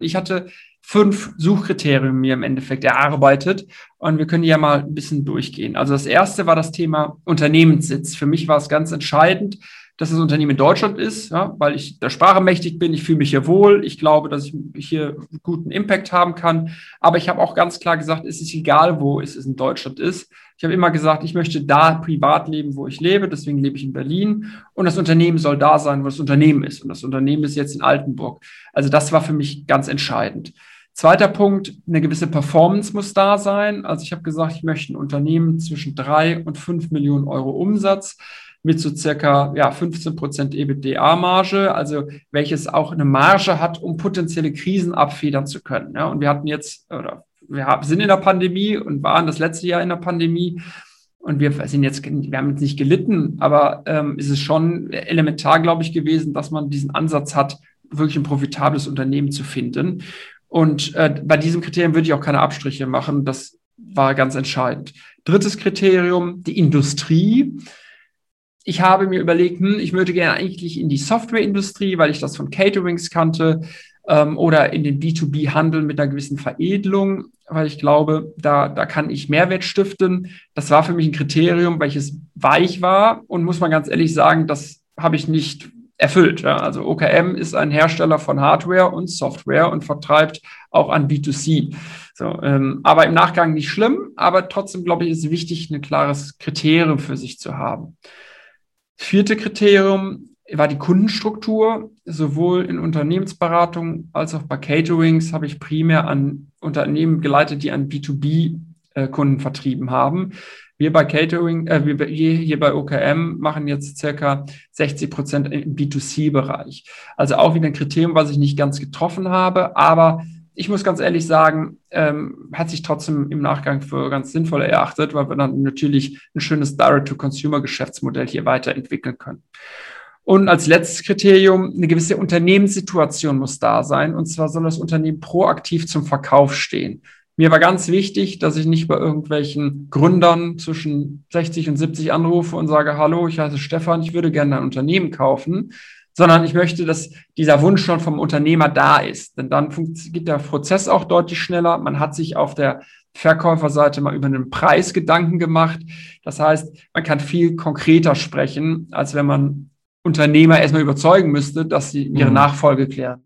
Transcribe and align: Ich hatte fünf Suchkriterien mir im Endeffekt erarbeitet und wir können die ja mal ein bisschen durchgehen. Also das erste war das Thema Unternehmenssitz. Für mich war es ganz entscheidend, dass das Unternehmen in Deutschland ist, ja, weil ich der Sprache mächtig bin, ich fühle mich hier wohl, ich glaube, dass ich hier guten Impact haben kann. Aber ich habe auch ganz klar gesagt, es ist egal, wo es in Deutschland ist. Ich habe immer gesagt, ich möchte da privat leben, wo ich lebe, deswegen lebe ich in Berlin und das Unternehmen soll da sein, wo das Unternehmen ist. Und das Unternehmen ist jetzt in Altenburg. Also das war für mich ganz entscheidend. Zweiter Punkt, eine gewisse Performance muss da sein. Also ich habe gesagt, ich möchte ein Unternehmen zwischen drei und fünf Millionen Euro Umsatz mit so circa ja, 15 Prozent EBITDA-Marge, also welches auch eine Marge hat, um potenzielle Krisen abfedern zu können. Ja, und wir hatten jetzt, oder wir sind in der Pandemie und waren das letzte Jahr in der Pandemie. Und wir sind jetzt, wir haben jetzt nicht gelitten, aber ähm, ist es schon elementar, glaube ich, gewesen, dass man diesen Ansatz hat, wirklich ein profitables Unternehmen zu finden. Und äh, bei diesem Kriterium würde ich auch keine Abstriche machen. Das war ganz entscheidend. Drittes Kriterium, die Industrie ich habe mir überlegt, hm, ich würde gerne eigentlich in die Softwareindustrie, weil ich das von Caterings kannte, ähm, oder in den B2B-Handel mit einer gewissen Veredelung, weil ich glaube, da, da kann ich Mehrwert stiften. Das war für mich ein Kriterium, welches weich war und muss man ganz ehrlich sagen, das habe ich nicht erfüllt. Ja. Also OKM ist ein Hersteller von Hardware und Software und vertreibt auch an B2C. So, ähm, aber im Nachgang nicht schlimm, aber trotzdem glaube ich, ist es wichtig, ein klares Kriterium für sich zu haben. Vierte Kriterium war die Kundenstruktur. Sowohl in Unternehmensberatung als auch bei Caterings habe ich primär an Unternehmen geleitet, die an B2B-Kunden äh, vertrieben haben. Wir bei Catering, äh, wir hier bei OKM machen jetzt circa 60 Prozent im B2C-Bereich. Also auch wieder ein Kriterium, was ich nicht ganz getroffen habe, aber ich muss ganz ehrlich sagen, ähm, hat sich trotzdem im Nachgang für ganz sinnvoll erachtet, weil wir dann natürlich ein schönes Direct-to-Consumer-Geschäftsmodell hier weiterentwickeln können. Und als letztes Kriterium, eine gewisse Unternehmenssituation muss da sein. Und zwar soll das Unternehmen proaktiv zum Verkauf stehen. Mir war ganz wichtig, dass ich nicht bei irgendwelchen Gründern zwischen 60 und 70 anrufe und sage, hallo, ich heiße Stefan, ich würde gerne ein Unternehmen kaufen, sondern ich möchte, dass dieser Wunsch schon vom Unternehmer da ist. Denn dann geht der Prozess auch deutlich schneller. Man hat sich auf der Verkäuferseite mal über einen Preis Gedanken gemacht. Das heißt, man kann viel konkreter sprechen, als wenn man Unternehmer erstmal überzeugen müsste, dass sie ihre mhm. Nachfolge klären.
Ich 0.00 0.16
hatte 0.16 0.50
fünf 0.82 1.32
Suchkriterien 1.36 2.16
mir 2.16 2.34
im 2.34 2.42
Endeffekt 2.42 2.84
erarbeitet 2.84 3.66
und 3.98 4.18
wir 4.18 4.26
können 4.26 4.42
die 4.42 4.48
ja 4.48 4.58
mal 4.58 4.80
ein 4.80 4.94
bisschen 4.94 5.24
durchgehen. 5.24 5.76
Also 5.76 5.92
das 5.92 6.06
erste 6.06 6.46
war 6.46 6.56
das 6.56 6.72
Thema 6.72 7.18
Unternehmenssitz. 7.24 8.16
Für 8.16 8.26
mich 8.26 8.48
war 8.48 8.56
es 8.56 8.68
ganz 8.68 8.90
entscheidend, 8.90 9.58
dass 10.00 10.08
das 10.08 10.18
Unternehmen 10.18 10.52
in 10.52 10.56
Deutschland 10.56 10.98
ist, 10.98 11.30
ja, 11.30 11.54
weil 11.58 11.76
ich 11.76 11.98
der 11.98 12.08
Sprache 12.08 12.40
mächtig 12.40 12.78
bin, 12.78 12.94
ich 12.94 13.02
fühle 13.02 13.18
mich 13.18 13.28
hier 13.28 13.46
wohl, 13.46 13.84
ich 13.84 13.98
glaube, 13.98 14.30
dass 14.30 14.46
ich 14.46 14.88
hier 14.88 15.18
guten 15.42 15.70
Impact 15.70 16.10
haben 16.10 16.34
kann. 16.34 16.70
Aber 17.00 17.18
ich 17.18 17.28
habe 17.28 17.38
auch 17.38 17.54
ganz 17.54 17.80
klar 17.80 17.98
gesagt, 17.98 18.24
es 18.24 18.40
ist 18.40 18.54
egal, 18.54 18.98
wo 18.98 19.20
es 19.20 19.36
in 19.36 19.56
Deutschland 19.56 20.00
ist. 20.00 20.32
Ich 20.56 20.64
habe 20.64 20.72
immer 20.72 20.90
gesagt, 20.90 21.22
ich 21.22 21.34
möchte 21.34 21.62
da 21.62 21.96
privat 21.96 22.48
leben, 22.48 22.76
wo 22.76 22.86
ich 22.86 22.98
lebe, 22.98 23.28
deswegen 23.28 23.58
lebe 23.58 23.76
ich 23.76 23.84
in 23.84 23.92
Berlin 23.92 24.50
und 24.72 24.86
das 24.86 24.96
Unternehmen 24.96 25.36
soll 25.36 25.58
da 25.58 25.78
sein, 25.78 26.00
wo 26.00 26.06
das 26.06 26.18
Unternehmen 26.18 26.64
ist. 26.64 26.80
Und 26.82 26.88
das 26.88 27.04
Unternehmen 27.04 27.44
ist 27.44 27.54
jetzt 27.54 27.74
in 27.74 27.82
Altenburg. 27.82 28.42
Also 28.72 28.88
das 28.88 29.12
war 29.12 29.20
für 29.20 29.34
mich 29.34 29.66
ganz 29.66 29.88
entscheidend. 29.88 30.54
Zweiter 30.92 31.28
Punkt, 31.28 31.72
eine 31.86 32.00
gewisse 32.00 32.26
Performance 32.26 32.92
muss 32.92 33.14
da 33.14 33.38
sein. 33.38 33.84
Also 33.84 34.02
ich 34.02 34.12
habe 34.12 34.22
gesagt, 34.22 34.56
ich 34.56 34.62
möchte 34.62 34.92
ein 34.92 34.96
Unternehmen 34.96 35.58
zwischen 35.58 35.94
drei 35.94 36.42
und 36.44 36.58
fünf 36.58 36.90
Millionen 36.90 37.26
Euro 37.26 37.50
Umsatz 37.50 38.16
mit 38.62 38.78
so 38.78 38.94
circa 38.94 39.54
ja, 39.56 39.70
15 39.70 40.16
Prozent 40.16 40.54
EBITDA-Marge, 40.54 41.74
also 41.74 42.08
welches 42.30 42.66
auch 42.66 42.92
eine 42.92 43.06
Marge 43.06 43.58
hat, 43.58 43.80
um 43.80 43.96
potenzielle 43.96 44.52
Krisen 44.52 44.94
abfedern 44.94 45.46
zu 45.46 45.62
können. 45.62 45.94
Ja, 45.94 46.06
und 46.06 46.20
wir 46.20 46.28
hatten 46.28 46.46
jetzt, 46.46 46.90
oder 46.92 47.24
wir 47.48 47.78
sind 47.82 48.00
in 48.00 48.08
der 48.08 48.16
Pandemie 48.18 48.76
und 48.76 49.02
waren 49.02 49.26
das 49.26 49.38
letzte 49.38 49.66
Jahr 49.66 49.82
in 49.82 49.88
der 49.88 49.96
Pandemie. 49.96 50.60
Und 51.18 51.40
wir 51.40 51.52
sind 51.68 51.82
jetzt, 51.82 52.04
wir 52.04 52.38
haben 52.38 52.50
jetzt 52.50 52.60
nicht 52.60 52.78
gelitten, 52.78 53.36
aber 53.40 53.82
ähm, 53.86 54.18
ist 54.18 54.30
es 54.30 54.38
schon 54.38 54.90
elementar, 54.92 55.60
glaube 55.60 55.82
ich, 55.82 55.92
gewesen, 55.92 56.32
dass 56.32 56.50
man 56.50 56.70
diesen 56.70 56.90
Ansatz 56.90 57.34
hat, 57.34 57.58
wirklich 57.90 58.16
ein 58.16 58.22
profitables 58.22 58.86
Unternehmen 58.86 59.32
zu 59.32 59.42
finden. 59.42 60.02
Und 60.50 60.94
äh, 60.94 61.22
bei 61.24 61.38
diesem 61.38 61.62
Kriterium 61.62 61.94
würde 61.94 62.06
ich 62.06 62.12
auch 62.12 62.20
keine 62.20 62.40
Abstriche 62.40 62.86
machen. 62.86 63.24
Das 63.24 63.58
war 63.78 64.14
ganz 64.14 64.34
entscheidend. 64.34 64.92
Drittes 65.24 65.56
Kriterium, 65.56 66.42
die 66.42 66.58
Industrie 66.58 67.56
ich 68.64 68.80
habe 68.80 69.06
mir 69.06 69.20
überlegt, 69.20 69.60
hm, 69.60 69.78
ich 69.78 69.92
würde 69.92 70.12
gerne 70.12 70.34
eigentlich 70.34 70.78
in 70.78 70.88
die 70.88 70.98
Softwareindustrie, 70.98 71.98
weil 71.98 72.10
ich 72.10 72.20
das 72.20 72.36
von 72.36 72.50
Caterings 72.50 73.10
kannte, 73.10 73.62
ähm, 74.08 74.38
oder 74.38 74.72
in 74.72 74.84
den 74.84 75.00
B2B-Handel 75.00 75.82
mit 75.82 75.98
einer 75.98 76.10
gewissen 76.10 76.38
Veredelung, 76.38 77.26
weil 77.48 77.66
ich 77.66 77.78
glaube, 77.78 78.34
da, 78.38 78.68
da 78.68 78.86
kann 78.86 79.10
ich 79.10 79.28
Mehrwert 79.28 79.64
stiften. 79.64 80.30
Das 80.54 80.70
war 80.70 80.82
für 80.84 80.92
mich 80.92 81.06
ein 81.06 81.12
Kriterium, 81.12 81.80
welches 81.80 82.18
weich 82.34 82.80
war 82.80 83.22
und 83.26 83.44
muss 83.44 83.60
man 83.60 83.70
ganz 83.70 83.88
ehrlich 83.88 84.14
sagen, 84.14 84.46
das 84.46 84.82
habe 84.96 85.16
ich 85.16 85.28
nicht 85.28 85.70
erfüllt. 86.00 86.40
Ja. 86.40 86.56
Also 86.56 86.86
OKM 86.86 87.34
ist 87.34 87.54
ein 87.54 87.70
Hersteller 87.70 88.18
von 88.18 88.40
Hardware 88.40 88.90
und 88.90 89.08
Software 89.08 89.70
und 89.70 89.84
vertreibt 89.84 90.40
auch 90.70 90.88
an 90.88 91.08
B2C. 91.08 91.74
So, 92.14 92.40
ähm, 92.42 92.80
aber 92.84 93.06
im 93.06 93.14
Nachgang 93.14 93.52
nicht 93.52 93.68
schlimm, 93.68 94.12
aber 94.16 94.48
trotzdem 94.48 94.84
glaube 94.84 95.04
ich, 95.04 95.10
ist 95.10 95.24
es 95.24 95.30
wichtig, 95.30 95.70
ein 95.70 95.82
klares 95.82 96.38
Kriterium 96.38 96.98
für 96.98 97.16
sich 97.16 97.38
zu 97.38 97.58
haben. 97.58 97.96
Vierte 98.96 99.36
Kriterium 99.36 100.30
war 100.52 100.68
die 100.68 100.78
Kundenstruktur. 100.78 101.90
Sowohl 102.04 102.64
in 102.64 102.78
Unternehmensberatung 102.78 104.08
als 104.12 104.34
auch 104.34 104.42
bei 104.42 104.56
Caterings 104.56 105.32
habe 105.32 105.46
ich 105.46 105.60
primär 105.60 106.08
an 106.08 106.50
Unternehmen 106.60 107.20
geleitet, 107.20 107.62
die 107.62 107.70
an 107.70 107.88
B2B-Kunden 107.88 109.38
äh, 109.38 109.42
vertrieben 109.42 109.90
haben. 109.90 110.32
Wir 110.80 110.94
bei 110.94 111.04
Catering, 111.04 111.66
äh, 111.66 111.84
wir 111.84 112.06
hier 112.06 112.58
bei 112.58 112.72
OKM 112.72 113.36
machen 113.38 113.68
jetzt 113.68 113.98
circa 113.98 114.46
60 114.72 115.10
Prozent 115.10 115.52
im 115.52 115.76
B2C-Bereich. 115.76 116.86
Also 117.18 117.34
auch 117.34 117.54
wieder 117.54 117.66
ein 117.66 117.74
Kriterium, 117.74 118.14
was 118.14 118.30
ich 118.30 118.38
nicht 118.38 118.56
ganz 118.56 118.80
getroffen 118.80 119.28
habe, 119.28 119.76
aber 119.76 120.24
ich 120.54 120.70
muss 120.70 120.82
ganz 120.82 121.00
ehrlich 121.00 121.26
sagen, 121.26 121.76
ähm, 121.90 122.48
hat 122.54 122.70
sich 122.70 122.80
trotzdem 122.80 123.30
im 123.30 123.42
Nachgang 123.42 123.82
für 123.82 124.08
ganz 124.08 124.32
sinnvoll 124.32 124.62
erachtet, 124.62 125.12
weil 125.12 125.28
wir 125.28 125.36
dann 125.36 125.60
natürlich 125.60 126.18
ein 126.34 126.40
schönes 126.40 126.78
Direct-to-Consumer-Geschäftsmodell 126.78 128.26
hier 128.26 128.46
weiterentwickeln 128.46 129.18
können. 129.18 129.42
Und 130.22 130.48
als 130.48 130.66
letztes 130.66 131.02
Kriterium, 131.02 131.74
eine 131.76 131.88
gewisse 131.88 132.16
Unternehmenssituation 132.16 133.36
muss 133.36 133.58
da 133.58 133.82
sein. 133.82 134.14
Und 134.14 134.26
zwar 134.26 134.48
soll 134.48 134.64
das 134.64 134.78
Unternehmen 134.78 135.20
proaktiv 135.20 135.86
zum 135.86 136.06
Verkauf 136.06 136.54
stehen. 136.54 137.02
Mir 137.40 137.50
war 137.50 137.58
ganz 137.58 137.88
wichtig, 137.88 138.38
dass 138.38 138.58
ich 138.58 138.66
nicht 138.66 138.86
bei 138.86 138.98
irgendwelchen 138.98 139.88
Gründern 139.88 140.58
zwischen 140.58 141.24
60 141.32 141.70
und 141.70 141.78
70 141.78 142.12
anrufe 142.12 142.54
und 142.54 142.68
sage, 142.68 142.98
hallo, 142.98 143.28
ich 143.28 143.38
heiße 143.38 143.56
Stefan, 143.56 144.02
ich 144.02 144.12
würde 144.12 144.30
gerne 144.30 144.58
ein 144.58 144.64
Unternehmen 144.64 145.10
kaufen, 145.10 145.72
sondern 146.12 146.44
ich 146.44 146.52
möchte, 146.52 146.84
dass 146.84 147.08
dieser 147.38 147.62
Wunsch 147.62 147.82
schon 147.82 147.98
vom 147.98 148.18
Unternehmer 148.18 148.68
da 148.68 148.98
ist. 148.98 149.38
Denn 149.38 149.48
dann 149.48 149.70
geht 150.12 150.28
der 150.28 150.36
Prozess 150.36 150.86
auch 150.86 151.04
deutlich 151.04 151.38
schneller. 151.38 151.78
Man 151.78 151.98
hat 151.98 152.14
sich 152.14 152.36
auf 152.36 152.54
der 152.54 152.82
Verkäuferseite 153.14 154.02
mal 154.02 154.14
über 154.14 154.26
einen 154.26 154.50
Preis 154.50 154.92
Gedanken 154.92 155.38
gemacht. 155.38 155.80
Das 156.22 156.40
heißt, 156.40 156.76
man 156.92 157.04
kann 157.04 157.20
viel 157.20 157.56
konkreter 157.56 158.16
sprechen, 158.16 158.88
als 158.90 159.14
wenn 159.14 159.24
man 159.24 159.70
Unternehmer 160.02 160.60
erstmal 160.60 160.82
überzeugen 160.82 161.30
müsste, 161.30 161.64
dass 161.64 161.90
sie 161.90 162.02
ihre 162.06 162.28
mhm. 162.28 162.34
Nachfolge 162.34 162.86
klären. 162.86 163.22